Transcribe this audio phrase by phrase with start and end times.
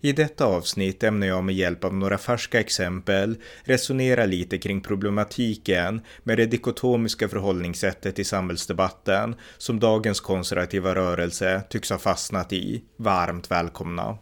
[0.00, 6.00] I detta avsnitt ämnar jag med hjälp av några färska exempel resonera lite kring problematiken
[6.22, 12.82] med det dikotomiska förhållningssättet i samhällsdebatten som dagens konservativa rörelse tycks ha fastnat i.
[12.96, 14.18] Varmt välkomna!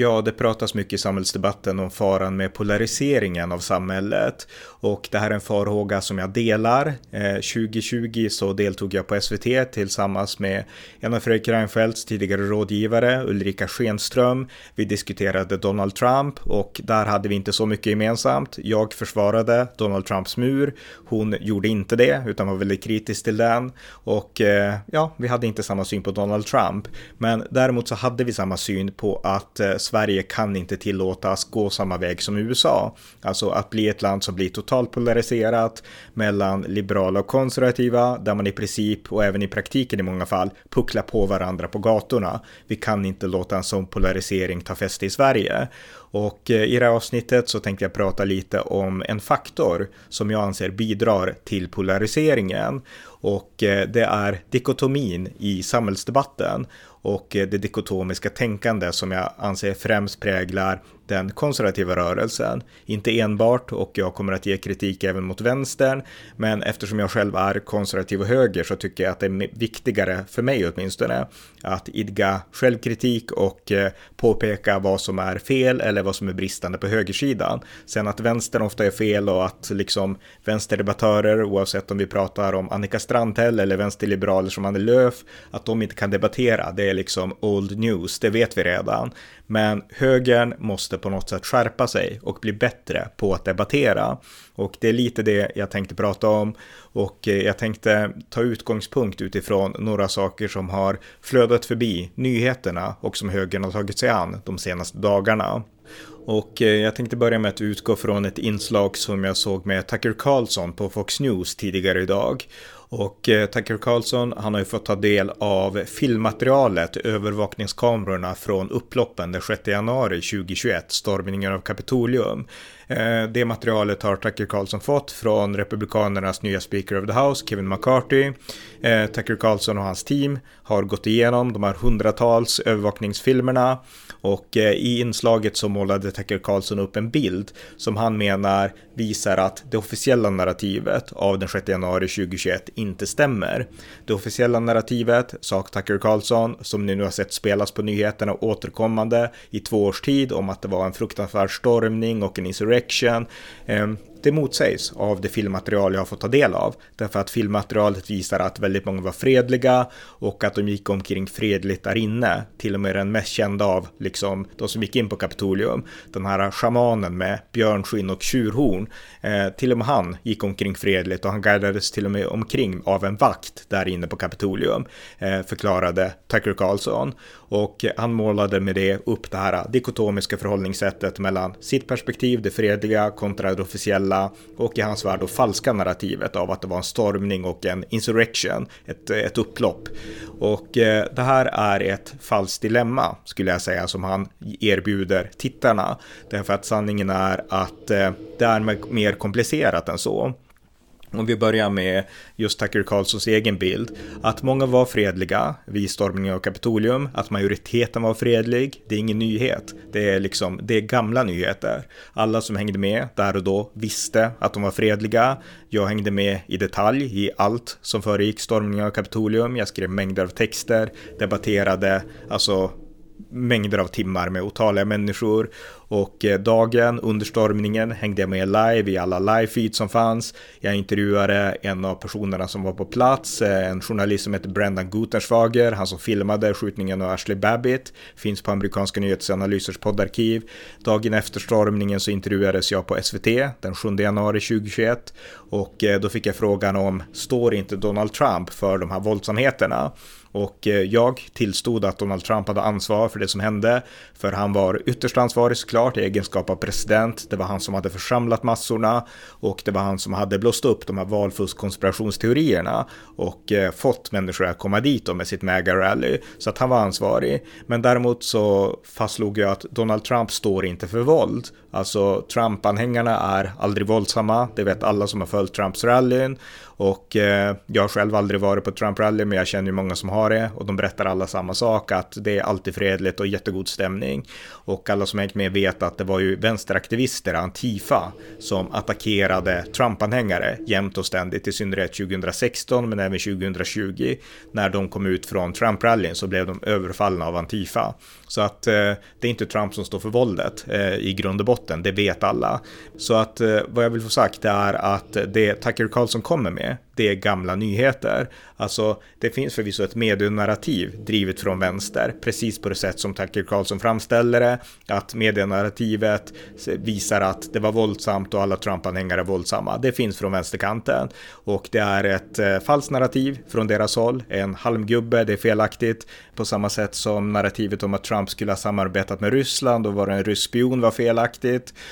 [0.00, 4.48] Ja, det pratas mycket i samhällsdebatten om faran med polariseringen av samhället
[4.80, 6.92] och det här är en farhåga som jag delar.
[7.10, 10.64] Eh, 2020 så deltog jag på SVT tillsammans med
[11.00, 14.48] en av Fredrik Reinfeldts tidigare rådgivare Ulrika Schenström.
[14.74, 18.58] Vi diskuterade Donald Trump och där hade vi inte så mycket gemensamt.
[18.58, 20.74] Jag försvarade Donald Trumps mur.
[21.06, 25.46] Hon gjorde inte det utan var väldigt kritisk till den och eh, ja, vi hade
[25.46, 26.88] inte samma syn på Donald Trump.
[27.18, 31.70] Men däremot så hade vi samma syn på att eh, Sverige kan inte tillåtas gå
[31.70, 32.96] samma väg som USA.
[33.22, 35.82] Alltså att bli ett land som blir totalt polariserat
[36.14, 40.50] mellan liberala och konservativa, där man i princip och även i praktiken i många fall
[40.70, 42.40] pucklar på varandra på gatorna.
[42.66, 45.68] Vi kan inte låta en sån polarisering ta fäste i Sverige.
[46.10, 50.30] Och eh, i det här avsnittet så tänkte jag prata lite om en faktor som
[50.30, 52.82] jag anser bidrar till polariseringen.
[53.20, 56.66] Och eh, det är dikotomin i samhällsdebatten
[57.02, 62.62] och eh, det dikotomiska tänkande som jag anser främst präglar den konservativa rörelsen.
[62.86, 66.02] Inte enbart och jag kommer att ge kritik även mot vänstern,
[66.36, 70.24] men eftersom jag själv är konservativ och höger så tycker jag att det är viktigare
[70.28, 71.26] för mig åtminstone
[71.62, 76.78] att idga självkritik och eh, påpeka vad som är fel eller vad som är bristande
[76.78, 77.60] på högersidan.
[77.86, 82.68] Sen att vänstern ofta är fel och att liksom vänsterdebattörer, oavsett om vi pratar om
[82.70, 85.14] Annika Strandhäll eller vänsterliberaler som Annie Lööf,
[85.50, 89.10] att de inte kan debattera, det är liksom old news, det vet vi redan.
[89.46, 94.18] Men högern måste på något sätt skärpa sig och bli bättre på att debattera.
[94.54, 96.54] Och det är lite det jag tänkte prata om.
[96.92, 103.16] Och eh, jag tänkte ta utgångspunkt utifrån några saker som har flödat förbi nyheterna och
[103.16, 105.62] som högern har tagit sig an de senaste dagarna.
[106.26, 109.86] Och eh, jag tänkte börja med att utgå från ett inslag som jag såg med
[109.86, 112.44] Tucker Carlson på Fox News tidigare idag.
[112.90, 119.32] Och eh, Tucker Carlson, han har ju fått ta del av filmmaterialet, övervakningskamerorna från upploppen
[119.32, 122.46] den 6 januari 2021, stormningen av Kapitolium.
[122.86, 127.68] Eh, det materialet har Tucker Carlson fått från Republikanernas nya Speaker of the House, Kevin
[127.68, 128.32] McCarthy.
[128.82, 133.78] Eh, Tucker Carlson och hans team har gått igenom de här hundratals övervakningsfilmerna
[134.20, 139.36] och eh, i inslaget så målade Tucker Carlson upp en bild som han menar visar
[139.36, 143.66] att det officiella narrativet av den 6 januari 2021 inte stämmer.
[144.06, 149.30] Det officiella narrativet, sa Tucker Carlson, som ni nu har sett spelas på nyheterna återkommande
[149.50, 153.26] i två års tid om att det var en fruktansvärd stormning och en insurrection.
[153.66, 156.74] Ehm, det motsägs av det filmmaterial jag har fått ta del av.
[156.96, 161.84] Därför att filmmaterialet visar att väldigt många var fredliga och att de gick omkring fredligt
[161.84, 162.42] där inne.
[162.58, 165.84] Till och med den mest kända av liksom de som gick in på Kapitolium.
[166.12, 168.88] Den här shamanen med björnskinn och tjurhorn.
[169.20, 172.82] Eh, till och med han gick omkring fredligt och han guidades till och med omkring
[172.84, 174.84] av en vakt där inne på Kapitolium.
[175.18, 177.14] Eh, förklarade Tucker Carlson.
[177.48, 183.10] Och han målade med det upp det här dikotomiska förhållningssättet mellan sitt perspektiv, det fredliga,
[183.10, 186.82] kontra det officiella och i hans värld och falska narrativet av att det var en
[186.82, 189.88] stormning och en insurrection, ett, ett upplopp.
[190.40, 194.28] Och eh, det här är ett falskt dilemma skulle jag säga som han
[194.60, 195.98] erbjuder tittarna.
[196.30, 200.34] Därför att sanningen är att eh, det är mer komplicerat än så.
[201.12, 202.04] Om vi börjar med
[202.36, 203.90] just Tucker Carlsons egen bild,
[204.22, 209.18] att många var fredliga vid stormningen av Kapitolium, att majoriteten var fredlig, det är ingen
[209.18, 209.74] nyhet.
[209.92, 211.86] Det är liksom, det är gamla nyheter.
[212.12, 215.36] Alla som hängde med där och då visste att de var fredliga.
[215.68, 219.56] Jag hängde med i detalj i allt som föregick stormningen av Kapitolium.
[219.56, 222.70] Jag skrev mängder av texter, debatterade, alltså
[223.30, 225.50] mängder av timmar med otaliga människor
[225.88, 230.34] och eh, dagen under stormningen hängde jag med live i alla live-feed som fanns.
[230.60, 234.90] Jag intervjuade en av personerna som var på plats, eh, en journalist som heter Brendan
[234.90, 240.42] Gutenschwager, han som filmade skjutningen av Ashley Babbitt, finns på amerikanska nyhetsanalysers poddarkiv.
[240.84, 243.26] Dagen efter stormningen så intervjuades jag på SVT
[243.60, 245.14] den 7 januari 2021
[245.50, 249.92] och eh, då fick jag frågan om står inte Donald Trump för de här våldsamheterna?
[250.38, 253.82] Och eh, jag tillstod att Donald Trump hade ansvar för det som hände,
[254.14, 257.26] för han var ytterst ansvarig såklart i egenskap av president.
[257.30, 260.86] Det var han som hade församlat massorna och det var han som hade blåst upp
[260.86, 262.86] de här valfusk-konspirationsteorierna
[263.16, 266.18] och eh, fått människor att komma dit med sitt MAGA-rally.
[266.38, 267.44] Så att han var ansvarig.
[267.66, 271.48] Men däremot så fastslog jag att Donald Trump står inte för våld.
[271.70, 274.48] Alltså Trump-anhängarna är aldrig våldsamma.
[274.56, 276.38] Det vet alla som har följt Trumps rallyn.
[276.78, 280.08] Och eh, jag har själv aldrig varit på Trump-rally, men jag känner ju många som
[280.08, 280.50] har det.
[280.54, 284.28] Och de berättar alla samma sak, att det är alltid fredligt och jättegod stämning.
[284.48, 290.58] Och alla som hängt med vet att det var ju vänsteraktivister, Antifa, som attackerade Trump-anhängare
[290.66, 294.16] jämt och ständigt, i synnerhet 2016, men även 2020.
[294.52, 297.94] När de kom ut från Trump-rallyn så blev de överfallna av Antifa.
[298.28, 301.46] Så att eh, det är inte Trump som står för våldet eh, i grund och
[301.46, 302.60] botten, det vet alla.
[302.96, 306.76] Så att eh, vad jag vill få sagt är att det Tucker Carlson kommer med
[306.98, 308.28] det är gamla nyheter.
[308.56, 313.42] Alltså, det finns förvisso ett medienarrativ drivet från vänster, precis på det sätt som Tucker
[313.42, 314.58] Carlson framställer det,
[314.88, 316.32] att medienarrativet
[316.66, 319.78] visar att det var våldsamt och alla Trump-anhängare är våldsamma.
[319.78, 324.54] Det finns från vänsterkanten och det är ett eh, falskt narrativ från deras håll, en
[324.54, 329.20] halmgubbe, det är felaktigt, på samma sätt som narrativet om att Trump skulle ha samarbetat
[329.20, 331.47] med Ryssland och var en rysk spion var felaktigt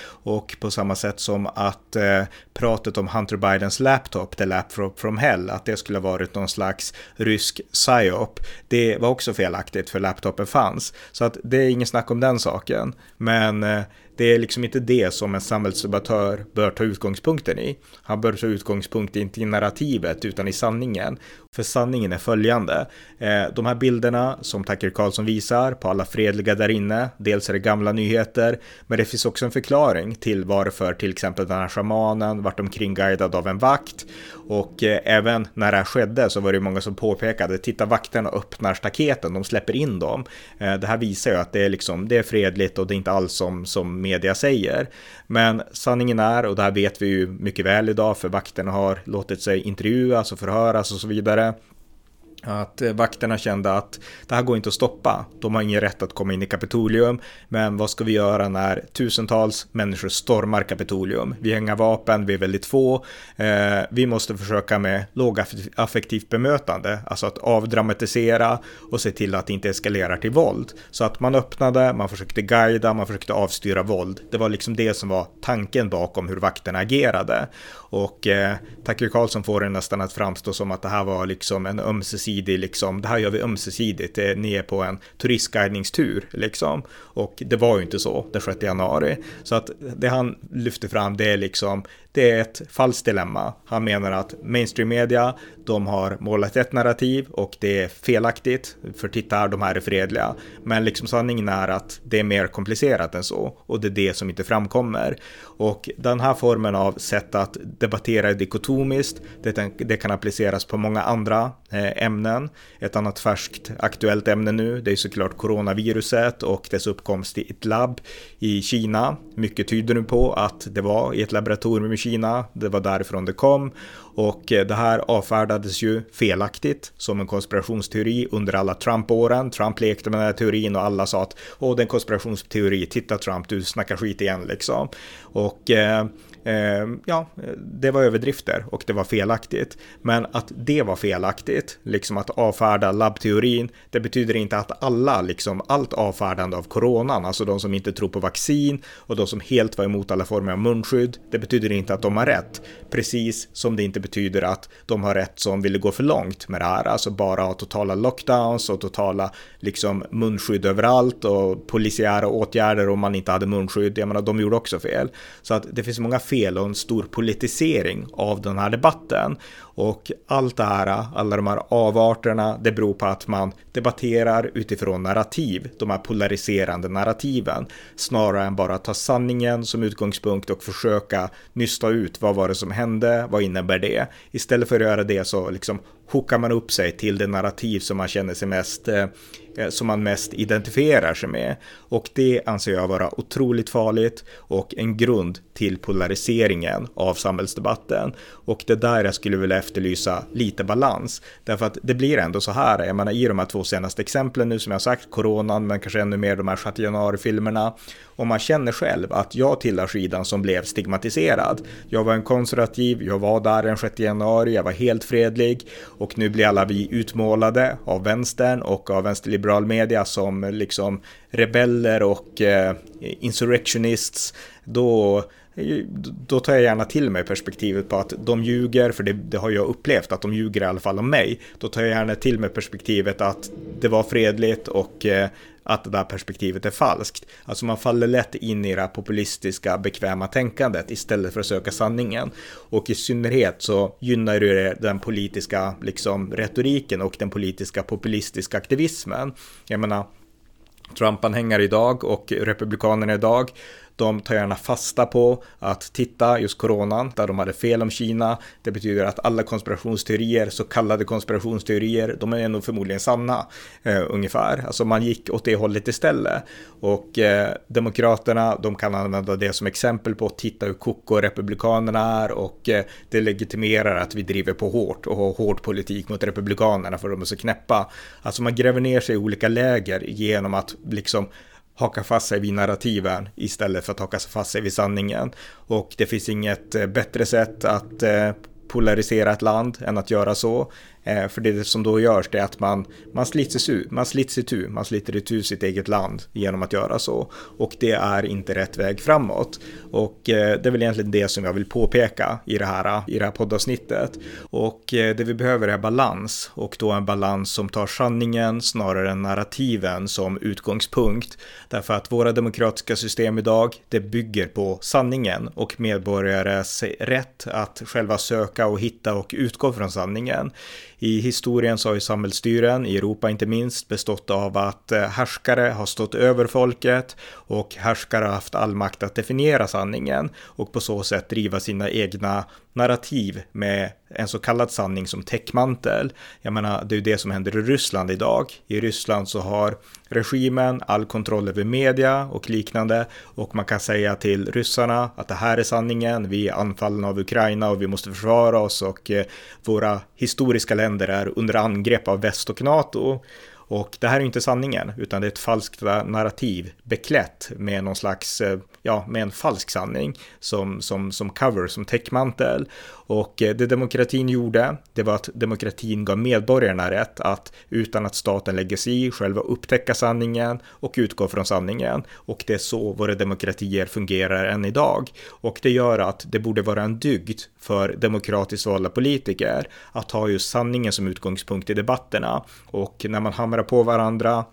[0.06, 2.22] och på samma sätt som att eh,
[2.54, 6.48] pratet om Hunter Bidens laptop, the laptop from hell, att det skulle ha varit någon
[6.48, 8.40] slags rysk psyop.
[8.68, 10.94] Det var också felaktigt för laptopen fanns.
[11.12, 12.94] Så att det är inget snack om den saken.
[13.16, 13.82] Men eh,
[14.16, 17.78] det är liksom inte det som en samhällsdebattör bör ta utgångspunkten i.
[18.02, 21.18] Han bör ta utgångspunkt inte i narrativet utan i sanningen.
[21.56, 22.86] För sanningen är följande.
[23.18, 27.52] Eh, de här bilderna som Tucker Carlson visar på alla fredliga där inne, dels är
[27.52, 31.68] det gamla nyheter, men det finns också en förklaring till varför till exempel den här
[31.68, 34.06] shamanen vart omkring guidad av en vakt.
[34.48, 38.30] Och eh, även när det här skedde så var det många som påpekade, titta vakterna
[38.30, 40.24] öppnar staketen, de släpper in dem.
[40.58, 42.96] Eh, det här visar ju att det är liksom, det är fredligt och det är
[42.96, 44.88] inte alls som, som media säger.
[45.26, 48.98] Men sanningen är, och det här vet vi ju mycket väl idag, för vakterna har
[49.04, 51.54] låtit sig intervjuas och förhöras och så vidare.
[52.46, 55.24] Att eh, vakterna kände att det här går inte att stoppa.
[55.40, 57.20] De har ingen rätt att komma in i Kapitolium.
[57.48, 61.34] Men vad ska vi göra när tusentals människor stormar Kapitolium?
[61.40, 63.04] Vi har inga vapen, vi är väldigt få.
[63.36, 63.46] Eh,
[63.90, 68.58] vi måste försöka med lågaffektivt bemötande, alltså att avdramatisera
[68.90, 70.72] och se till att det inte eskalerar till våld.
[70.90, 74.20] Så att man öppnade, man försökte guida, man försökte avstyra våld.
[74.30, 77.48] Det var liksom det som var tanken bakom hur vakterna agerade.
[77.74, 81.66] Och eh, Tucker Carlson får det nästan att framstå som att det här var liksom
[81.66, 86.82] en ömsesidig, liksom, det här gör vi ömsesidigt, eh, ni är på en turistguidningstur liksom.
[86.92, 89.16] Och det var ju inte så den 6 januari.
[89.42, 91.84] Så att det han lyfter fram det är liksom,
[92.16, 93.54] det är ett falskt dilemma.
[93.64, 95.34] Han menar att mainstream media,
[95.66, 99.80] de har målat ett narrativ och det är felaktigt, för titta här, de här är
[99.80, 100.34] fredliga.
[100.64, 104.16] Men liksom sanningen är att det är mer komplicerat än så och det är det
[104.16, 105.16] som inte framkommer.
[105.42, 110.76] Och den här formen av sätt att debattera är dikotomiskt, det, det kan appliceras på
[110.76, 112.50] många andra eh, ämnen.
[112.78, 117.64] Ett annat färskt aktuellt ämne nu, det är såklart coronaviruset och dess uppkomst i ett
[117.64, 118.00] labb
[118.38, 119.16] i Kina.
[119.34, 123.24] Mycket tyder nu på att det var i ett laboratorium i Kina, det var därifrån
[123.24, 123.70] det kom
[124.16, 129.50] och eh, det här avfärdades ju felaktigt som en konspirationsteori under alla Trump-åren.
[129.50, 132.86] Trump lekte med den här teorin och alla sa att åh, det är en konspirationsteori,
[132.86, 134.88] titta Trump, du snackar skit igen liksom.
[135.20, 136.06] Och eh,
[136.46, 139.78] Ehm, ja, det var överdrifter och det var felaktigt.
[140.02, 145.62] Men att det var felaktigt, liksom att avfärda labbteorin, det betyder inte att alla, liksom
[145.68, 149.78] allt avfärdande av coronan, alltså de som inte tror på vaccin och de som helt
[149.78, 152.62] var emot alla former av munskydd, det betyder inte att de har rätt.
[152.90, 156.60] Precis som det inte betyder att de har rätt som ville gå för långt med
[156.60, 162.88] det här, alltså bara ha totala lockdowns och totala liksom munskydd överallt och polisiära åtgärder
[162.88, 163.98] om man inte hade munskydd.
[163.98, 165.08] Jag menar, de gjorde också fel.
[165.42, 169.36] Så att det finns många fel fel och en stor politisering av den här debatten.
[169.58, 175.02] Och allt det här, alla de här avarterna, det beror på att man debatterar utifrån
[175.02, 177.66] narrativ, de här polariserande narrativen,
[177.96, 182.70] snarare än bara ta sanningen som utgångspunkt och försöka nysta ut vad var det som
[182.70, 184.06] hände, vad innebär det?
[184.30, 185.78] Istället för att göra det så liksom
[186.08, 189.04] hookar man upp sig till det narrativ som man känner sig mest eh,
[189.56, 191.56] eh som man mest identifierar sig med.
[191.88, 198.14] Och det anser jag vara otroligt farligt och en grund till polariseringen av samhällsdebatten.
[198.20, 201.22] Och det där jag skulle vilja efterlysa lite balans.
[201.44, 204.48] Därför att det blir ändå så här, jag menar i de här två senaste exemplen
[204.48, 207.74] nu som jag sagt, coronan, men kanske ännu mer de här 6 januari-filmerna.
[208.04, 211.60] Och man känner själv att jag tillhör skidan som blev stigmatiserad.
[211.88, 216.18] Jag var en konservativ, jag var där den 6 januari, jag var helt fredlig och
[216.18, 222.40] nu blir alla vi utmålade av vänstern och av vänsterliberal media som liksom rebeller och
[222.40, 224.34] eh, insurrectionists.
[224.64, 225.24] Då
[226.28, 229.50] då tar jag gärna till mig perspektivet på att de ljuger, för det, det, har
[229.50, 231.40] jag upplevt att de ljuger i alla fall om mig.
[231.58, 235.28] Då tar jag gärna till mig perspektivet att det var fredligt och eh,
[235.62, 237.26] att det där perspektivet är falskt.
[237.44, 241.70] Alltså man faller lätt in i det här populistiska bekväma tänkandet istället för att söka
[241.70, 242.30] sanningen.
[242.48, 249.32] Och i synnerhet så gynnar det den politiska liksom, retoriken och den politiska populistiska aktivismen.
[249.66, 250.06] Jag menar,
[250.98, 253.50] Trump-anhängare idag och republikanerna idag
[253.96, 258.38] de tar gärna fasta på att titta just coronan, där de hade fel om Kina.
[258.62, 263.46] Det betyder att alla konspirationsteorier, så kallade konspirationsteorier, de är nog förmodligen sanna
[263.82, 264.66] eh, ungefär.
[264.66, 266.42] Alltså man gick åt det hållet istället.
[266.80, 272.22] Och eh, Demokraterna, de kan använda det som exempel på att titta hur koko republikanerna
[272.22, 276.24] är och eh, det legitimerar att vi driver på hårt och har hård politik mot
[276.24, 277.90] republikanerna för de är så knäppa.
[278.22, 281.28] Alltså man gräver ner sig i olika läger genom att liksom
[281.76, 285.32] haka fast sig vid narrativen istället för att haka fast sig vid sanningen.
[285.48, 288.30] Och det finns inget eh, bättre sätt att eh,
[288.68, 290.72] polarisera ett land än att göra så.
[291.06, 294.38] Eh, för det som då görs det är att man, man slits itu, man slits
[294.38, 297.30] itu, man sliter itu sitt eget land genom att göra så.
[297.58, 299.60] Och det är inte rätt väg framåt.
[299.92, 303.14] Och eh, det är väl egentligen det som jag vill påpeka i det här, eh,
[303.14, 304.18] i det här poddavsnittet.
[304.50, 309.10] Och eh, det vi behöver är balans och då en balans som tar sanningen snarare
[309.10, 311.38] än narrativen som utgångspunkt.
[311.68, 318.18] Därför att våra demokratiska system idag, det bygger på sanningen och medborgares rätt att själva
[318.18, 320.50] söka och hitta och utgå från sanningen.
[320.98, 325.70] I historien så har ju samhällsstyren, i Europa inte minst, bestått av att eh, härskare
[325.70, 330.80] har stått över folket och härskare har haft all makt att definiera sanningen och på
[330.80, 332.44] så sätt driva sina egna
[332.76, 336.12] narrativ med en så kallad sanning som täckmantel.
[336.42, 338.52] Jag menar, det är ju det som händer i Ryssland idag.
[338.66, 339.76] I Ryssland så har
[340.08, 345.34] regimen all kontroll över media och liknande och man kan säga till ryssarna att det
[345.34, 349.26] här är sanningen, vi är anfallna av Ukraina och vi måste försvara oss och eh,
[349.64, 353.20] våra historiska länder är under angrepp av väst och NATO.
[353.68, 357.96] Och det här är inte sanningen, utan det är ett falskt narrativ beklätt med någon
[357.96, 362.68] slags, eh, ja, med en falsk sanning som, som, som cover, som täckmantel.
[363.08, 368.14] Och eh, det demokratin gjorde, det var att demokratin gav medborgarna rätt att utan att
[368.14, 372.02] staten lägger sig i själva upptäcka sanningen och utgå från sanningen.
[372.12, 375.10] Och det är så våra demokratier fungerar än idag.
[375.28, 380.28] Och det gör att det borde vara en dygd för demokratiskt valda politiker att ha
[380.28, 382.44] just sanningen som utgångspunkt i debatterna.
[382.66, 384.44] Och när man hamnar kamera på varandra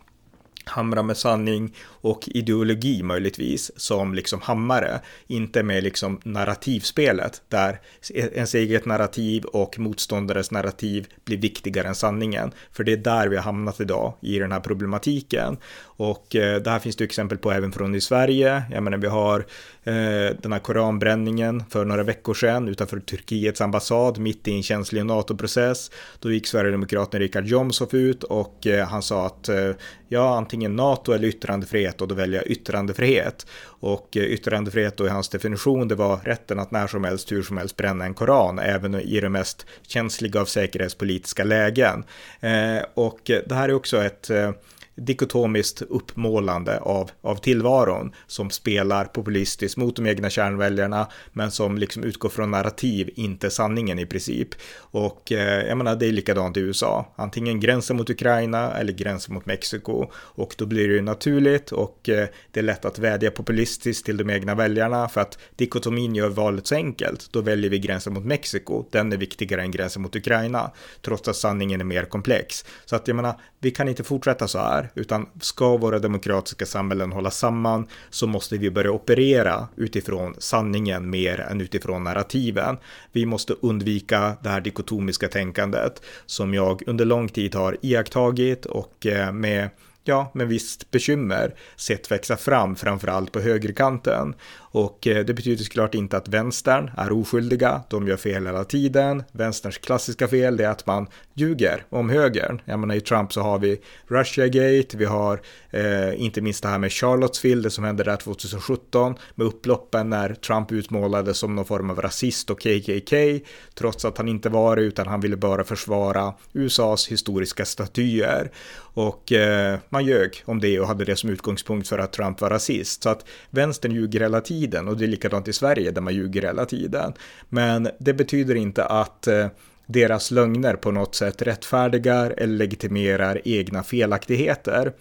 [0.66, 7.80] hamra med sanning och ideologi möjligtvis som liksom hammare, inte med liksom narrativspelet där
[8.14, 12.52] ens eget narrativ och motståndares narrativ blir viktigare än sanningen.
[12.72, 15.58] För det är där vi har hamnat idag i den här problematiken.
[15.82, 18.64] Och eh, det här finns det exempel på även från i Sverige.
[18.72, 19.40] Jag menar, vi har
[19.84, 25.06] eh, den här koranbränningen för några veckor sedan utanför Turkiets ambassad mitt i en känslig
[25.06, 25.92] NATO-process.
[26.20, 29.72] Då gick Sverigedemokraten Richard Jomshof ut och eh, han sa att eh,
[30.08, 33.48] ja, antingen NATO eller yttrandefrihet och då väljer jag yttrandefrihet.
[33.64, 37.44] Och eh, yttrandefrihet då i hans definition, det var rätten att när som helst, hur
[37.44, 42.04] som helst bränna en koran, även i de mest känsliga av säkerhetspolitiska lägen.
[42.40, 44.52] Eh, och eh, det här är också ett eh,
[44.96, 52.04] dikotomiskt uppmålande av, av tillvaron som spelar populistiskt mot de egna kärnväljarna men som liksom
[52.04, 54.50] utgår från narrativ, inte sanningen i princip.
[54.78, 57.14] Och eh, jag menar, det är likadant i USA.
[57.16, 62.10] Antingen gränsen mot Ukraina eller gränsen mot Mexiko och då blir det ju naturligt och
[62.10, 66.30] eh, det är lätt att vädja populistiskt till de egna väljarna för att dikotomin gör
[66.30, 67.30] valet så enkelt.
[67.32, 68.86] Då väljer vi gränsen mot Mexiko.
[68.92, 70.72] Den är viktigare än gränsen mot Ukraina,
[71.02, 72.66] trots att sanningen är mer komplex.
[72.86, 77.12] Så att jag menar, vi kan inte fortsätta så här, utan ska våra demokratiska samhällen
[77.12, 82.78] hålla samman så måste vi börja operera utifrån sanningen mer än utifrån narrativen.
[83.12, 89.06] Vi måste undvika det här dikotomiska tänkandet som jag under lång tid har iakttagit och
[89.06, 89.70] eh, med
[90.04, 94.36] ja, med visst bekymmer sett växa fram, framförallt på högerkanten.
[94.74, 99.24] Och eh, det betyder såklart inte att vänstern är oskyldiga, de gör fel hela tiden.
[99.32, 102.62] Vänsterns klassiska fel är att man ljuger om högern.
[102.66, 106.78] Jag menar i Trump så har vi Russiagate, vi har eh, inte minst det här
[106.78, 111.90] med Charlottesville, det som hände där 2017 med upploppen när Trump utmålades som någon form
[111.90, 113.40] av rasist och KKK,
[113.74, 118.52] trots att han inte var det utan han ville bara försvara USAs historiska statyer.
[118.96, 122.50] Och eh, man ljög om det och hade det som utgångspunkt för att Trump var
[122.50, 123.04] rasist.
[123.04, 126.42] Så att vänstern ljuger hela tiden och det är likadant i Sverige där man ljuger
[126.42, 127.14] hela tiden.
[127.50, 129.48] Men det betyder inte att eh,
[129.86, 134.94] deras lögner på något sätt rättfärdigar eller legitimerar egna felaktigheter.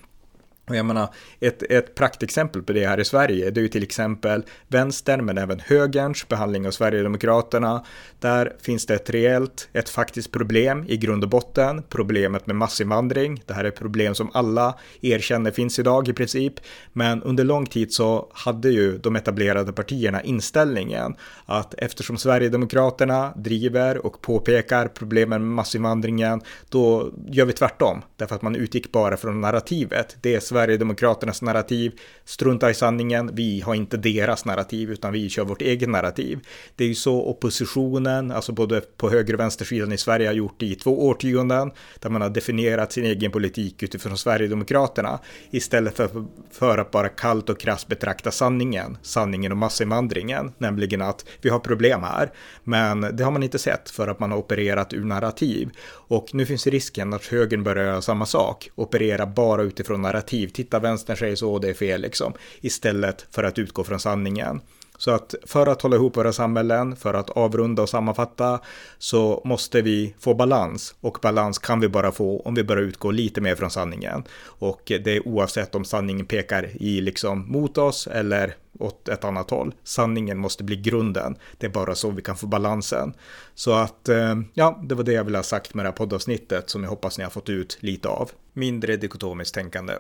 [0.69, 1.09] Och jag menar,
[1.40, 5.38] ett, ett praktexempel på det här i Sverige, det är ju till exempel vänstern men
[5.38, 7.85] även högerns behandling av Sverigedemokraterna.
[8.21, 13.42] Där finns det ett reellt, ett faktiskt problem i grund och botten, problemet med massinvandring.
[13.47, 16.54] Det här är ett problem som alla erkänner finns idag i princip.
[16.92, 21.16] Men under lång tid så hade ju de etablerade partierna inställningen
[21.47, 28.02] att eftersom Sverigedemokraterna driver och påpekar problemen med massinvandringen, då gör vi tvärtom.
[28.16, 30.16] Därför att man utgick bara från narrativet.
[30.21, 31.92] Det är Sverigedemokraternas narrativ,
[32.25, 36.40] strunta i sanningen, vi har inte deras narrativ utan vi kör vårt eget narrativ.
[36.76, 40.62] Det är ju så oppositionen, alltså både på höger och vänstersidan i Sverige har gjort
[40.62, 45.18] i två årtionden, där man har definierat sin egen politik utifrån Sverigedemokraterna,
[45.50, 46.11] istället för,
[46.50, 51.59] för att bara kallt och krasst betrakta sanningen, sanningen om massinvandringen, nämligen att vi har
[51.59, 52.32] problem här,
[52.64, 55.71] men det har man inte sett för att man har opererat ur narrativ.
[56.12, 60.49] Och nu finns risken att högern börjar göra samma sak, operera bara utifrån narrativ.
[60.49, 62.33] Titta, vänstern säger så, det är fel liksom.
[62.61, 64.61] Istället för att utgå från sanningen.
[64.99, 68.61] Så att för att hålla ihop våra samhällen, för att avrunda och sammanfatta,
[68.99, 70.95] så måste vi få balans.
[71.00, 74.25] Och balans kan vi bara få om vi börjar utgå lite mer från sanningen.
[74.42, 79.51] Och det är oavsett om sanningen pekar i liksom mot oss eller åt ett annat
[79.51, 79.75] håll.
[79.85, 81.37] Sanningen måste bli grunden.
[81.59, 83.15] Det är bara så vi kan få balansen.
[83.55, 86.71] Så att, eh, ja, det var det jag ville ha sagt med det här poddavsnittet
[86.71, 88.31] som jag hoppas ni har fått ut lite av.
[88.53, 89.95] Mindre dikotomiskt tänkande.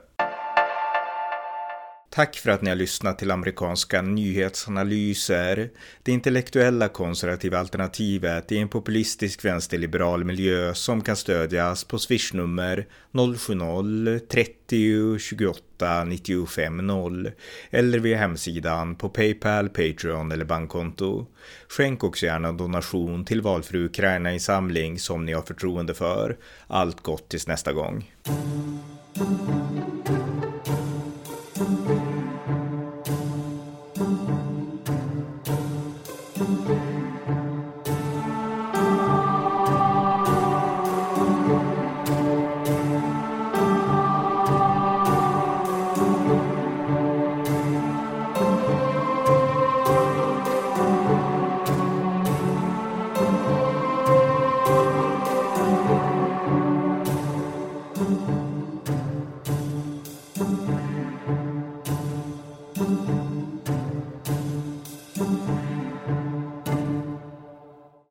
[2.14, 5.70] Tack för att ni har lyssnat till amerikanska nyhetsanalyser.
[6.02, 15.18] Det intellektuella konservativa alternativet i en populistisk vänsterliberal miljö som kan stödjas på swishnummer 070-30
[15.18, 17.30] 28 95 0
[17.70, 21.26] eller via hemsidan på Paypal, Patreon eller bankkonto.
[21.68, 26.36] Skänk också gärna en donation till valfri Ukraina-insamling som ni har förtroende för.
[26.66, 28.10] Allt gott tills nästa gång.
[31.64, 31.88] Thank
[36.68, 36.91] you.